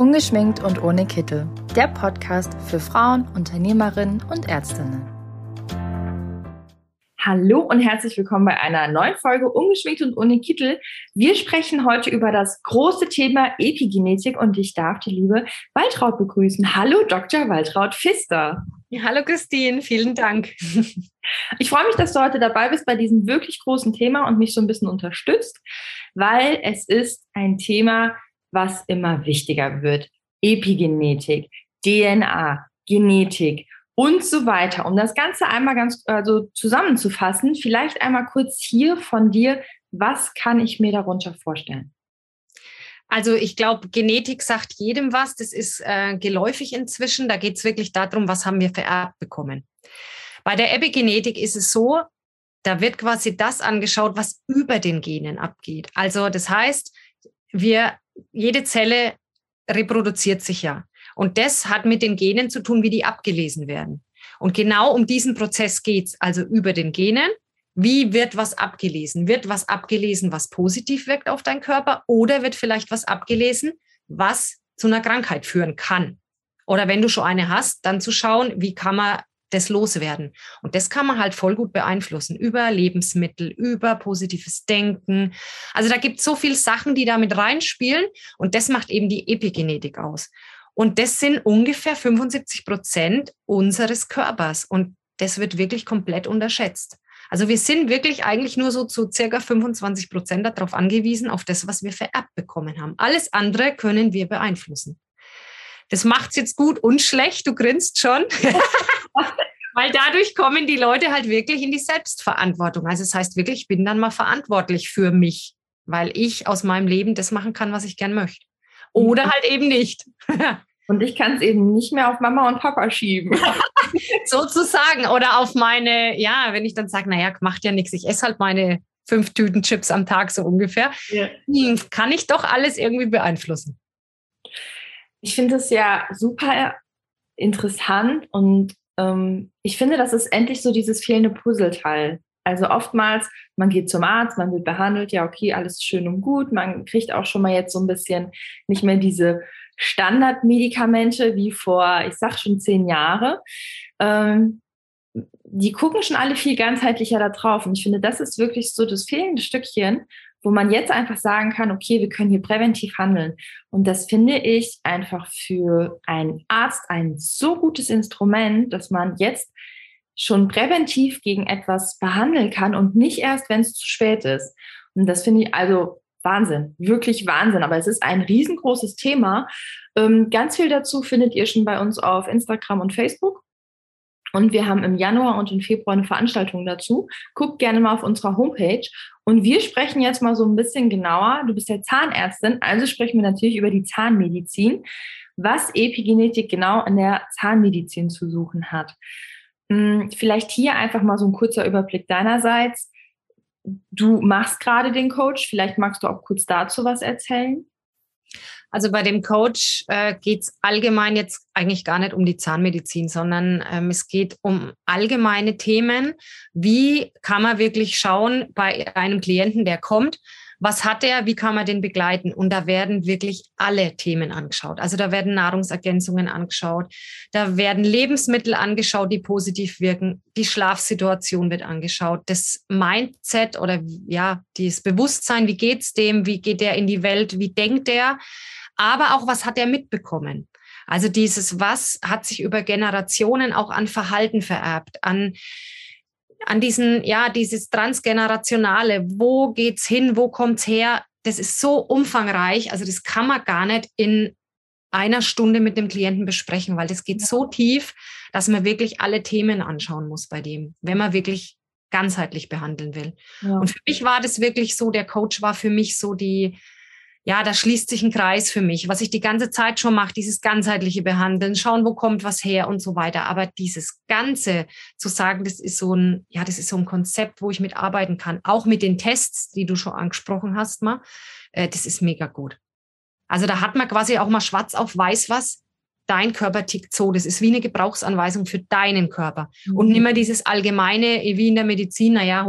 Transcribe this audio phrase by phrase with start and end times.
[0.00, 1.46] Ungeschminkt und ohne Kittel.
[1.76, 5.02] Der Podcast für Frauen, Unternehmerinnen und Ärztinnen.
[7.20, 10.80] Hallo und herzlich willkommen bei einer neuen Folge Ungeschminkt und ohne Kittel.
[11.12, 15.44] Wir sprechen heute über das große Thema Epigenetik und ich darf die liebe
[15.74, 16.74] Waltraud begrüßen.
[16.74, 17.50] Hallo Dr.
[17.50, 18.64] Waltraud Pfister.
[18.88, 20.54] Ja, hallo Christine, vielen Dank.
[21.60, 24.54] Ich freue mich, dass du heute dabei bist bei diesem wirklich großen Thema und mich
[24.54, 25.60] so ein bisschen unterstützt,
[26.14, 28.16] weil es ist ein Thema,
[28.52, 30.08] was immer wichtiger wird.
[30.42, 31.50] Epigenetik,
[31.84, 34.86] DNA, Genetik und so weiter.
[34.86, 40.60] Um das Ganze einmal ganz also zusammenzufassen, vielleicht einmal kurz hier von dir, was kann
[40.60, 41.92] ich mir darunter vorstellen?
[43.08, 45.34] Also ich glaube, Genetik sagt jedem was.
[45.34, 47.28] Das ist äh, geläufig inzwischen.
[47.28, 49.66] Da geht es wirklich darum, was haben wir vererbt bekommen.
[50.44, 52.00] Bei der Epigenetik ist es so,
[52.62, 55.88] da wird quasi das angeschaut, was über den Genen abgeht.
[55.94, 56.96] Also das heißt,
[57.52, 57.94] wir
[58.32, 59.14] jede Zelle
[59.70, 60.84] reproduziert sich ja.
[61.14, 64.02] Und das hat mit den Genen zu tun, wie die abgelesen werden.
[64.38, 67.30] Und genau um diesen Prozess geht's, also über den Genen.
[67.74, 69.28] Wie wird was abgelesen?
[69.28, 72.02] Wird was abgelesen, was positiv wirkt auf deinen Körper?
[72.06, 73.72] Oder wird vielleicht was abgelesen,
[74.08, 76.18] was zu einer Krankheit führen kann?
[76.66, 80.32] Oder wenn du schon eine hast, dann zu schauen, wie kann man das loswerden.
[80.62, 85.34] Und das kann man halt voll gut beeinflussen über Lebensmittel, über positives Denken.
[85.74, 88.06] Also da gibt es so viele Sachen, die da mit reinspielen
[88.38, 90.30] und das macht eben die Epigenetik aus.
[90.74, 96.96] Und das sind ungefähr 75 Prozent unseres Körpers und das wird wirklich komplett unterschätzt.
[97.28, 101.66] Also wir sind wirklich eigentlich nur so zu circa 25 Prozent darauf angewiesen, auf das,
[101.66, 102.94] was wir vererbt bekommen haben.
[102.96, 104.98] Alles andere können wir beeinflussen.
[105.90, 107.46] Das macht's jetzt gut und schlecht.
[107.46, 108.24] Du grinst schon.
[109.74, 112.86] Weil dadurch kommen die Leute halt wirklich in die Selbstverantwortung.
[112.86, 115.54] Also es das heißt wirklich, ich bin dann mal verantwortlich für mich,
[115.86, 118.46] weil ich aus meinem Leben das machen kann, was ich gern möchte.
[118.92, 120.06] Oder halt eben nicht.
[120.88, 123.38] Und ich kann es eben nicht mehr auf Mama und Papa schieben.
[124.24, 125.06] Sozusagen.
[125.06, 128.40] Oder auf meine, ja, wenn ich dann sage, naja, macht ja nichts, ich esse halt
[128.40, 131.28] meine fünf Tüten Chips am Tag so ungefähr, ja.
[131.46, 133.78] Hm, kann ich doch alles irgendwie beeinflussen.
[135.20, 136.74] Ich finde es ja super
[137.36, 142.20] interessant und ähm, ich finde, das ist endlich so dieses fehlende Puzzleteil.
[142.44, 146.52] Also oftmals, man geht zum Arzt, man wird behandelt, ja, okay, alles schön und gut.
[146.52, 148.30] Man kriegt auch schon mal jetzt so ein bisschen
[148.66, 149.42] nicht mehr diese
[149.76, 153.42] Standardmedikamente wie vor, ich sag schon zehn Jahre.
[153.98, 154.62] Ähm,
[155.44, 157.66] die gucken schon alle viel ganzheitlicher da drauf.
[157.66, 160.06] Und ich finde, das ist wirklich so das fehlende Stückchen,
[160.42, 163.36] wo man jetzt einfach sagen kann, okay, wir können hier präventiv handeln.
[163.70, 169.52] Und das finde ich einfach für einen Arzt ein so gutes Instrument, dass man jetzt
[170.16, 174.54] schon präventiv gegen etwas behandeln kann und nicht erst, wenn es zu spät ist.
[174.94, 177.62] Und das finde ich also Wahnsinn, wirklich Wahnsinn.
[177.62, 179.46] Aber es ist ein riesengroßes Thema.
[179.96, 183.42] Ähm, ganz viel dazu findet ihr schon bei uns auf Instagram und Facebook.
[184.32, 187.08] Und wir haben im Januar und im Februar eine Veranstaltung dazu.
[187.34, 188.86] Guckt gerne mal auf unserer Homepage.
[189.24, 191.42] Und wir sprechen jetzt mal so ein bisschen genauer.
[191.46, 194.84] Du bist ja Zahnärztin, also sprechen wir natürlich über die Zahnmedizin,
[195.36, 198.94] was Epigenetik genau in der Zahnmedizin zu suchen hat.
[199.70, 202.90] Hm, vielleicht hier einfach mal so ein kurzer Überblick deinerseits.
[203.90, 205.46] Du machst gerade den Coach.
[205.48, 207.64] Vielleicht magst du auch kurz dazu was erzählen.
[208.70, 213.08] Also bei dem Coach äh, geht es allgemein jetzt eigentlich gar nicht um die Zahnmedizin,
[213.08, 216.14] sondern ähm, es geht um allgemeine Themen.
[216.52, 220.18] Wie kann man wirklich schauen bei einem Klienten, der kommt,
[220.60, 222.34] was hat er, wie kann man den begleiten?
[222.34, 224.78] Und da werden wirklich alle Themen angeschaut.
[224.78, 226.92] Also da werden Nahrungsergänzungen angeschaut,
[227.32, 234.42] da werden Lebensmittel angeschaut, die positiv wirken, die Schlafsituation wird angeschaut, das Mindset oder ja,
[234.58, 238.18] das Bewusstsein, wie geht's dem, wie geht er in die Welt, wie denkt er,
[238.80, 240.48] aber auch was hat er mitbekommen?
[240.86, 245.34] Also dieses was hat sich über Generationen auch an Verhalten vererbt, an
[246.46, 251.04] an diesen, ja, dieses Transgenerationale, wo geht's hin, wo kommt's her?
[251.22, 254.34] Das ist so umfangreich, also das kann man gar nicht in
[254.90, 257.94] einer Stunde mit dem Klienten besprechen, weil das geht so tief,
[258.32, 261.58] dass man wirklich alle Themen anschauen muss bei dem, wenn man wirklich
[261.90, 263.14] ganzheitlich behandeln will.
[263.42, 263.58] Ja.
[263.58, 266.58] Und für mich war das wirklich so, der Coach war für mich so die,
[267.24, 270.14] ja, da schließt sich ein Kreis für mich, was ich die ganze Zeit schon mache,
[270.14, 273.26] dieses ganzheitliche Behandeln, schauen, wo kommt was her und so weiter.
[273.26, 277.42] Aber dieses Ganze zu sagen, das ist so ein, ja, das ist so ein Konzept,
[277.42, 281.02] wo ich mitarbeiten kann, auch mit den Tests, die du schon angesprochen hast, mal,
[281.52, 282.58] äh, das ist mega gut.
[283.28, 285.62] Also da hat man quasi auch mal schwarz auf weiß was,
[286.06, 287.12] dein Körper tickt so.
[287.12, 289.50] Das ist wie eine Gebrauchsanweisung für deinen Körper.
[289.66, 289.76] Mhm.
[289.76, 292.48] Und nicht mehr dieses allgemeine, wie in der Medizin, naja,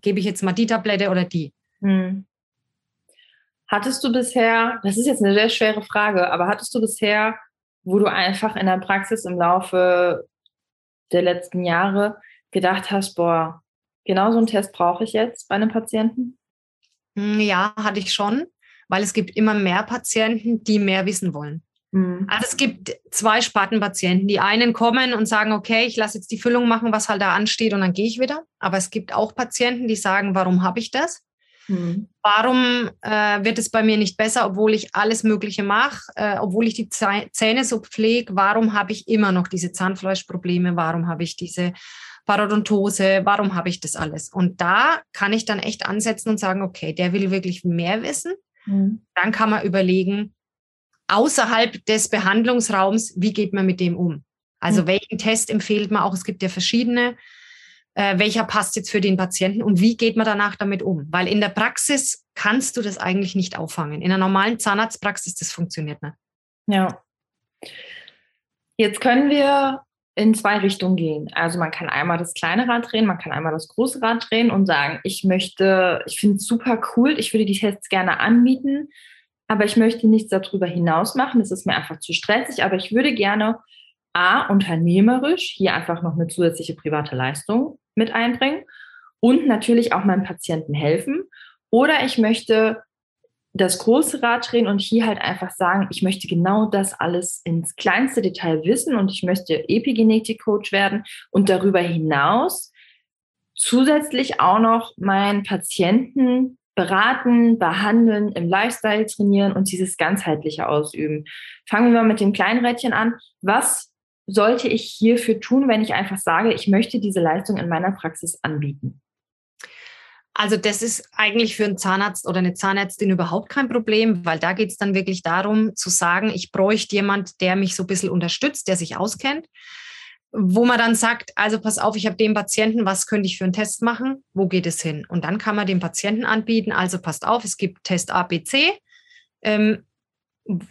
[0.00, 1.52] gebe ich jetzt mal die Tablette oder die.
[1.80, 2.24] Mhm.
[3.70, 7.38] Hattest du bisher, das ist jetzt eine sehr schwere Frage, aber hattest du bisher,
[7.84, 10.26] wo du einfach in der Praxis im Laufe
[11.12, 12.16] der letzten Jahre
[12.50, 13.62] gedacht hast, boah,
[14.04, 16.36] genau so einen Test brauche ich jetzt bei einem Patienten?
[17.16, 18.46] Hm, ja, hatte ich schon,
[18.88, 21.62] weil es gibt immer mehr Patienten, die mehr wissen wollen.
[21.92, 22.26] Mhm.
[22.28, 24.26] Also es gibt zwei Spartenpatienten.
[24.26, 27.36] Die einen kommen und sagen, okay, ich lasse jetzt die Füllung machen, was halt da
[27.36, 28.42] ansteht und dann gehe ich wieder.
[28.58, 31.22] Aber es gibt auch Patienten, die sagen, warum habe ich das?
[31.68, 32.08] Mhm.
[32.22, 36.66] Warum äh, wird es bei mir nicht besser, obwohl ich alles Mögliche mache, äh, obwohl
[36.66, 38.34] ich die Zähne so pflege?
[38.34, 40.76] Warum habe ich immer noch diese Zahnfleischprobleme?
[40.76, 41.72] Warum habe ich diese
[42.26, 43.22] Parodontose?
[43.24, 44.28] Warum habe ich das alles?
[44.28, 48.34] Und da kann ich dann echt ansetzen und sagen, okay, der will wirklich mehr wissen.
[48.66, 49.02] Mhm.
[49.14, 50.34] Dann kann man überlegen,
[51.08, 54.24] außerhalb des Behandlungsraums, wie geht man mit dem um?
[54.60, 54.86] Also mhm.
[54.86, 56.14] welchen Test empfiehlt man auch?
[56.14, 57.16] Es gibt ja verschiedene.
[57.94, 61.06] Äh, welcher passt jetzt für den Patienten und wie geht man danach damit um?
[61.10, 64.00] Weil in der Praxis kannst du das eigentlich nicht auffangen.
[64.00, 66.14] In einer normalen Zahnarztpraxis, das funktioniert nicht.
[66.68, 67.02] Ja.
[68.76, 69.82] Jetzt können wir
[70.14, 71.30] in zwei Richtungen gehen.
[71.32, 74.50] Also man kann einmal das kleine Rad drehen, man kann einmal das große Rad drehen
[74.50, 78.88] und sagen, ich möchte, ich finde es super cool, ich würde die Tests gerne anbieten,
[79.48, 81.40] aber ich möchte nichts darüber hinaus machen.
[81.40, 83.58] Das ist mir einfach zu stressig, aber ich würde gerne
[84.12, 88.64] A, unternehmerisch hier einfach noch eine zusätzliche private Leistung mit einbringen
[89.20, 91.24] und natürlich auch meinem Patienten helfen.
[91.70, 92.82] Oder ich möchte
[93.52, 97.74] das große Rad drehen und hier halt einfach sagen, ich möchte genau das alles ins
[97.74, 102.72] kleinste Detail wissen und ich möchte Epigenetik-Coach werden und darüber hinaus
[103.54, 111.24] zusätzlich auch noch meinen Patienten beraten, behandeln, im Lifestyle trainieren und dieses ganzheitliche ausüben.
[111.68, 113.14] Fangen wir mal mit dem kleinen Rädchen an.
[113.42, 113.89] Was
[114.30, 118.38] sollte ich hierfür tun, wenn ich einfach sage, ich möchte diese Leistung in meiner Praxis
[118.42, 119.00] anbieten?
[120.32, 124.52] Also das ist eigentlich für einen Zahnarzt oder eine Zahnärztin überhaupt kein Problem, weil da
[124.52, 128.10] geht es dann wirklich darum zu sagen, ich bräuchte jemand, der mich so ein bisschen
[128.10, 129.46] unterstützt, der sich auskennt
[130.32, 133.44] wo man dann sagt, also pass auf, ich habe den Patienten, was könnte ich für
[133.44, 134.24] einen Test machen?
[134.32, 135.04] Wo geht es hin?
[135.08, 138.42] Und dann kann man dem Patienten anbieten, also passt auf, es gibt Test A, B,
[138.44, 138.72] C.
[139.42, 139.84] Ähm,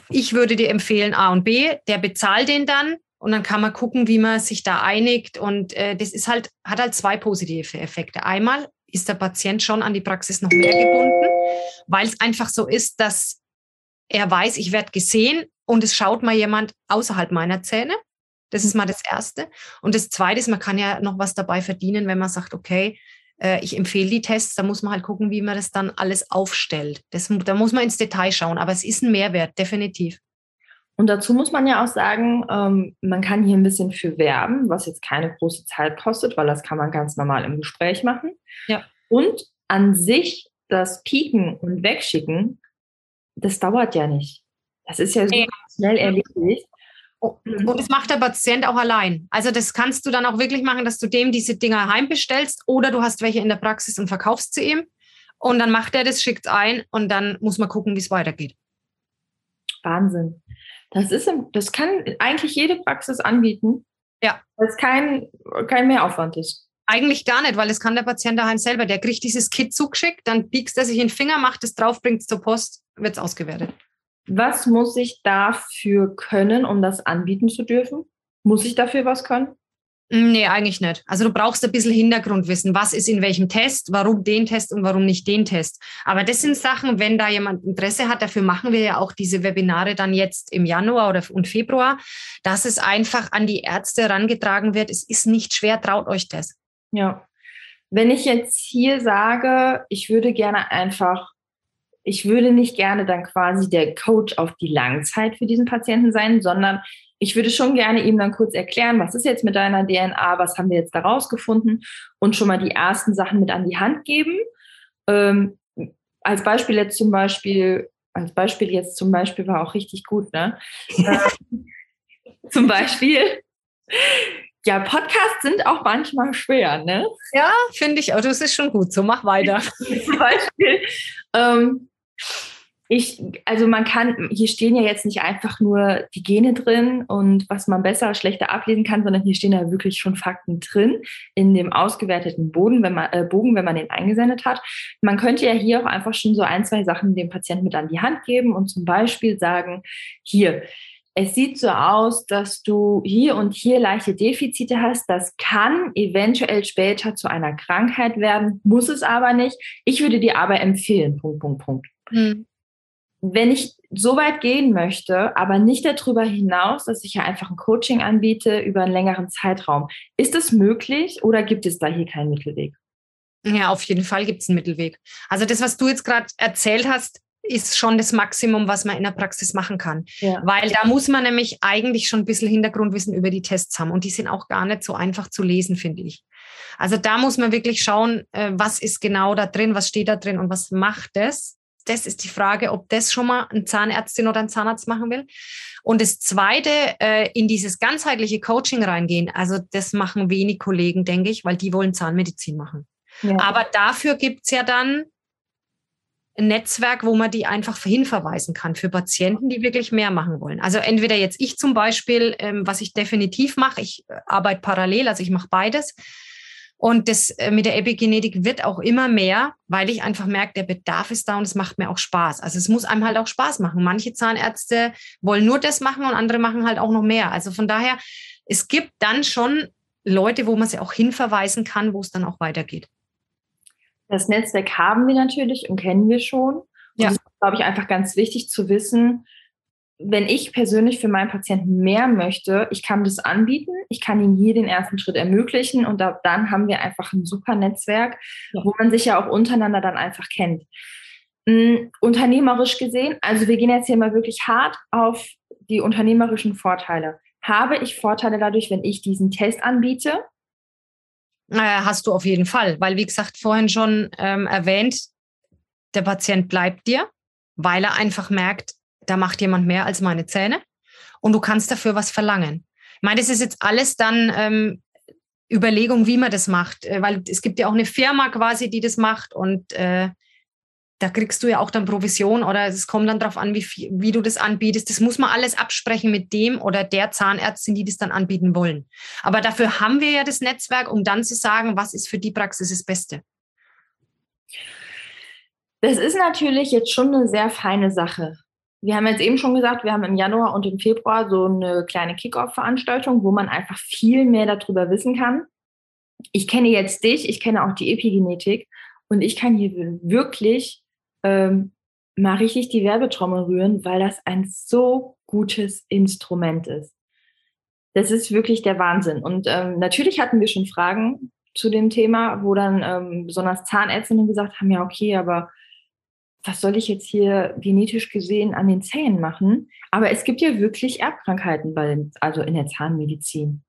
[0.09, 3.73] ich würde dir empfehlen A und B, der bezahlt den dann und dann kann man
[3.73, 5.37] gucken, wie man sich da einigt.
[5.37, 8.25] Und äh, das ist halt, hat halt zwei positive Effekte.
[8.25, 11.27] Einmal ist der Patient schon an die Praxis noch mehr gebunden,
[11.87, 13.41] weil es einfach so ist, dass
[14.07, 17.93] er weiß, ich werde gesehen und es schaut mal jemand außerhalb meiner Zähne.
[18.51, 19.47] Das ist mal das Erste.
[19.81, 22.97] Und das Zweite ist, man kann ja noch was dabei verdienen, wenn man sagt, okay,
[23.39, 26.31] äh, ich empfehle die Tests, da muss man halt gucken, wie man das dann alles
[26.31, 27.01] aufstellt.
[27.11, 30.19] Das, da muss man ins Detail schauen, aber es ist ein Mehrwert, definitiv.
[30.99, 34.67] Und dazu muss man ja auch sagen, ähm, man kann hier ein bisschen für werben,
[34.67, 38.33] was jetzt keine große Zeit kostet, weil das kann man ganz normal im Gespräch machen.
[38.67, 38.83] Ja.
[39.07, 42.59] Und an sich das Pieken und Wegschicken,
[43.37, 44.43] das dauert ja nicht.
[44.87, 46.67] Das ist ja super schnell erledigt.
[47.19, 49.29] Und das macht der Patient auch allein.
[49.29, 52.91] Also das kannst du dann auch wirklich machen, dass du dem diese Dinger heimbestellst oder
[52.91, 54.83] du hast welche in der Praxis und verkaufst sie ihm.
[55.37, 58.57] Und dann macht er das, schickt ein und dann muss man gucken, wie es weitergeht.
[59.81, 60.41] Wahnsinn.
[60.91, 63.85] Das, ist, das kann eigentlich jede Praxis anbieten.
[64.23, 64.41] Ja.
[64.57, 65.27] Weil es kein,
[65.67, 66.67] kein Mehraufwand ist.
[66.87, 68.85] Eigentlich gar nicht, weil es kann der Patient daheim selber.
[68.85, 72.01] Der kriegt dieses Kit zugeschickt, dann biegst er sich in den Finger, macht es drauf,
[72.01, 73.71] bringt es zur Post, wird es ausgewertet.
[74.27, 78.05] Was muss ich dafür können, um das anbieten zu dürfen?
[78.43, 79.55] Muss ich dafür was können?
[80.11, 81.03] Nee, eigentlich nicht.
[81.05, 82.73] Also du brauchst ein bisschen Hintergrundwissen.
[82.73, 83.91] Was ist in welchem Test?
[83.91, 85.79] Warum den Test und warum nicht den Test?
[86.03, 89.43] Aber das sind Sachen, wenn da jemand Interesse hat, dafür machen wir ja auch diese
[89.43, 91.99] Webinare dann jetzt im Januar oder und Februar,
[92.41, 94.89] dass es einfach an die Ärzte herangetragen wird.
[94.89, 96.57] Es ist nicht schwer, traut euch das.
[96.91, 97.27] Ja.
[97.91, 101.33] Wenn ich jetzt hier sage, ich würde gerne einfach
[102.03, 106.41] ich würde nicht gerne dann quasi der Coach auf die Langzeit für diesen Patienten sein,
[106.41, 106.81] sondern
[107.19, 110.57] ich würde schon gerne ihm dann kurz erklären, was ist jetzt mit deiner DNA, was
[110.57, 111.83] haben wir jetzt da rausgefunden
[112.19, 114.39] und schon mal die ersten Sachen mit an die Hand geben.
[115.07, 115.59] Ähm,
[116.21, 120.57] als Beispiel jetzt zum Beispiel, als Beispiel jetzt zum Beispiel war auch richtig gut, ne?
[120.97, 121.65] ähm,
[122.49, 123.41] zum Beispiel,
[124.65, 127.05] ja, Podcasts sind auch manchmal schwer, ne?
[127.33, 128.21] Ja, finde ich auch.
[128.21, 128.93] Das ist schon gut.
[128.93, 129.61] So mach weiter.
[130.05, 130.81] zum Beispiel,
[131.33, 131.89] ähm,
[132.91, 137.47] ich, also man kann, hier stehen ja jetzt nicht einfach nur die Gene drin und
[137.47, 141.03] was man besser, schlechter ablesen kann, sondern hier stehen ja wirklich schon Fakten drin
[141.35, 144.59] in dem ausgewerteten Boden, wenn man, äh, Bogen, wenn man den eingesendet hat.
[145.01, 147.89] Man könnte ja hier auch einfach schon so ein, zwei Sachen dem Patienten mit an
[147.89, 149.83] die Hand geben und zum Beispiel sagen,
[150.23, 150.63] hier,
[151.13, 155.07] es sieht so aus, dass du hier und hier leichte Defizite hast.
[155.07, 159.57] Das kann eventuell später zu einer Krankheit werden, muss es aber nicht.
[159.85, 161.87] Ich würde dir aber empfehlen, Punkt, Punkt, Punkt.
[162.09, 162.47] Mhm.
[163.21, 167.57] Wenn ich so weit gehen möchte, aber nicht darüber hinaus, dass ich ja einfach ein
[167.57, 172.29] Coaching anbiete über einen längeren Zeitraum, ist es möglich oder gibt es da hier keinen
[172.29, 172.73] Mittelweg?
[173.45, 174.99] Ja, auf jeden Fall gibt es einen Mittelweg.
[175.29, 179.03] Also das, was du jetzt gerade erzählt hast, ist schon das Maximum, was man in
[179.03, 180.05] der Praxis machen kann.
[180.19, 180.41] Ja.
[180.43, 183.91] Weil da muss man nämlich eigentlich schon ein bisschen Hintergrundwissen über die Tests haben.
[183.91, 186.23] Und die sind auch gar nicht so einfach zu lesen, finde ich.
[186.77, 190.15] Also da muss man wirklich schauen, äh, was ist genau da drin, was steht da
[190.15, 191.57] drin und was macht es.
[191.85, 195.27] Das ist die Frage, ob das schon mal eine Zahnärztin oder ein Zahnarzt machen will.
[195.83, 196.69] Und das Zweite,
[196.99, 201.73] äh, in dieses ganzheitliche Coaching reingehen, also das machen wenig Kollegen, denke ich, weil die
[201.73, 202.87] wollen Zahnmedizin machen.
[203.21, 203.39] Ja.
[203.39, 205.05] Aber dafür gibt es ja dann
[206.37, 210.59] ein Netzwerk, wo man die einfach hinverweisen kann für Patienten, die wirklich mehr machen wollen.
[210.61, 215.07] Also entweder jetzt ich zum Beispiel, ähm, was ich definitiv mache, ich äh, arbeite parallel,
[215.07, 215.95] also ich mache beides.
[216.81, 220.63] Und das äh, mit der Epigenetik wird auch immer mehr, weil ich einfach merke, der
[220.63, 222.39] Bedarf ist da und es macht mir auch Spaß.
[222.39, 223.83] Also es muss einem halt auch Spaß machen.
[223.83, 227.33] Manche Zahnärzte wollen nur das machen und andere machen halt auch noch mehr.
[227.33, 227.97] Also von daher,
[228.45, 229.67] es gibt dann schon
[230.05, 232.87] Leute, wo man sie auch hinverweisen kann, wo es dann auch weitergeht.
[234.07, 236.55] Das Netzwerk haben wir natürlich und kennen wir schon.
[236.55, 237.09] Und ja.
[237.09, 239.25] das ist, glaube ich, einfach ganz wichtig zu wissen,
[239.97, 244.35] wenn ich persönlich für meinen Patienten mehr möchte, ich kann das anbieten, ich kann ihm
[244.35, 248.17] hier den ersten Schritt ermöglichen und da, dann haben wir einfach ein super Netzwerk,
[248.53, 248.63] ja.
[248.63, 250.63] wo man sich ja auch untereinander dann einfach kennt.
[251.45, 255.27] Mhm, unternehmerisch gesehen, also wir gehen jetzt hier mal wirklich hart auf
[255.69, 257.19] die unternehmerischen Vorteile.
[257.41, 260.23] Habe ich Vorteile dadurch, wenn ich diesen Test anbiete?
[261.51, 264.99] Hast du auf jeden Fall, weil wie gesagt, vorhin schon ähm, erwähnt,
[265.95, 267.09] der Patient bleibt dir,
[267.55, 268.73] weil er einfach merkt,
[269.07, 270.61] da macht jemand mehr als meine Zähne
[271.21, 272.65] und du kannst dafür was verlangen.
[273.01, 274.81] Ich meine, das ist jetzt alles dann ähm,
[275.51, 278.81] Überlegung, wie man das macht, äh, weil es gibt ja auch eine Firma quasi, die
[278.81, 280.09] das macht und äh,
[280.99, 284.11] da kriegst du ja auch dann Provision oder es kommt dann darauf an, wie, wie
[284.11, 284.89] du das anbietest.
[284.89, 288.85] Das muss man alles absprechen mit dem oder der Zahnärztin, die das dann anbieten wollen.
[289.23, 292.31] Aber dafür haben wir ja das Netzwerk, um dann zu sagen, was ist für die
[292.31, 293.21] Praxis das Beste.
[295.79, 298.33] Das ist natürlich jetzt schon eine sehr feine Sache.
[298.81, 301.85] Wir haben jetzt eben schon gesagt, wir haben im Januar und im Februar so eine
[301.85, 305.43] kleine Kickoff-Veranstaltung, wo man einfach viel mehr darüber wissen kann.
[306.31, 308.67] Ich kenne jetzt dich, ich kenne auch die Epigenetik
[309.09, 309.71] und ich kann hier
[310.01, 310.81] wirklich
[311.23, 311.73] ähm,
[312.15, 316.93] mal richtig die Werbetrommel rühren, weil das ein so gutes Instrument ist.
[317.93, 319.19] Das ist wirklich der Wahnsinn.
[319.19, 324.27] Und ähm, natürlich hatten wir schon Fragen zu dem Thema, wo dann ähm, besonders Zahnärztinnen
[324.27, 325.49] gesagt haben, ja, okay, aber
[326.43, 329.69] was soll ich jetzt hier genetisch gesehen an den Zähnen machen?
[329.91, 333.63] Aber es gibt ja wirklich Erbkrankheiten bei, also in der Zahnmedizin.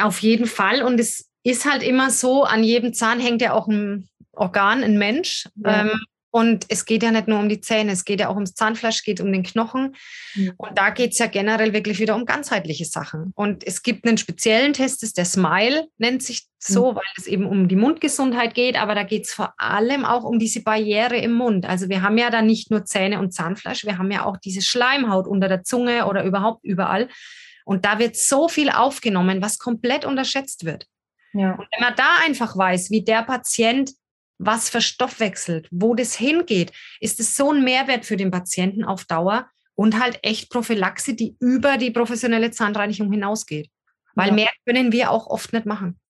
[0.00, 0.82] Auf jeden Fall.
[0.82, 4.98] Und es ist halt immer so, an jedem Zahn hängt ja auch ein Organ, ein
[4.98, 5.48] Mensch.
[5.56, 5.82] Ja.
[5.82, 6.00] Ähm,
[6.30, 9.02] und es geht ja nicht nur um die Zähne, es geht ja auch ums Zahnfleisch,
[9.02, 9.96] geht um den Knochen.
[10.34, 10.52] Mhm.
[10.56, 13.32] Und da geht es ja generell wirklich wieder um ganzheitliche Sachen.
[13.34, 16.96] Und es gibt einen speziellen Test, das ist der Smile, nennt sich so, mhm.
[16.96, 18.80] weil es eben um die Mundgesundheit geht.
[18.80, 21.66] Aber da geht es vor allem auch um diese Barriere im Mund.
[21.66, 24.62] Also wir haben ja da nicht nur Zähne und Zahnfleisch, wir haben ja auch diese
[24.62, 27.08] Schleimhaut unter der Zunge oder überhaupt überall.
[27.64, 30.86] Und da wird so viel aufgenommen, was komplett unterschätzt wird.
[31.32, 31.52] Ja.
[31.52, 33.90] Und wenn man da einfach weiß, wie der Patient
[34.40, 39.48] was verstoffwechselt, wo das hingeht, ist es so ein Mehrwert für den Patienten auf Dauer
[39.74, 43.70] und halt echt Prophylaxe, die über die professionelle Zahnreinigung hinausgeht.
[44.14, 44.34] Weil ja.
[44.34, 46.00] mehr können wir auch oft nicht machen.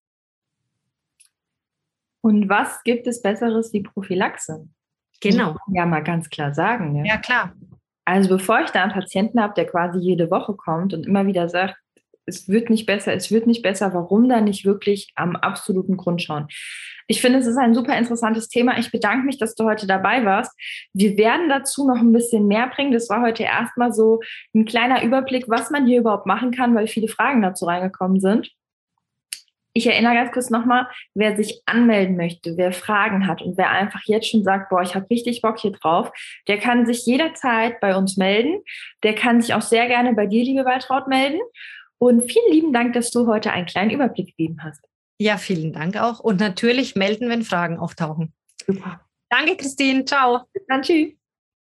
[2.22, 4.68] Und was gibt es Besseres wie Prophylaxe?
[5.20, 5.56] Genau.
[5.72, 6.96] Ja, mal ganz klar sagen.
[6.96, 7.54] Ja, ja klar.
[8.04, 11.48] Also bevor ich da einen Patienten habe, der quasi jede Woche kommt und immer wieder
[11.48, 11.76] sagt,
[12.30, 16.22] es wird nicht besser, es wird nicht besser, warum da nicht wirklich am absoluten Grund
[16.22, 16.48] schauen?
[17.06, 18.78] Ich finde, es ist ein super interessantes Thema.
[18.78, 20.52] Ich bedanke mich, dass du heute dabei warst.
[20.92, 22.92] Wir werden dazu noch ein bisschen mehr bringen.
[22.92, 24.20] Das war heute erstmal so
[24.54, 28.52] ein kleiner Überblick, was man hier überhaupt machen kann, weil viele Fragen dazu reingekommen sind.
[29.72, 34.02] Ich erinnere ganz kurz nochmal, wer sich anmelden möchte, wer Fragen hat und wer einfach
[34.04, 36.10] jetzt schon sagt, boah, ich habe richtig Bock hier drauf,
[36.48, 38.62] der kann sich jederzeit bei uns melden.
[39.04, 41.40] Der kann sich auch sehr gerne bei dir, liebe Waltraud, melden.
[42.00, 44.80] Und vielen lieben Dank, dass du heute einen kleinen Überblick gegeben hast.
[45.18, 46.18] Ja, vielen Dank auch.
[46.18, 48.32] Und natürlich melden, wenn Fragen auftauchen.
[48.66, 49.06] Super.
[49.28, 50.06] Danke, Christine.
[50.06, 50.44] Ciao.
[50.52, 50.80] Bis dann.
[50.80, 51.19] Tschüss.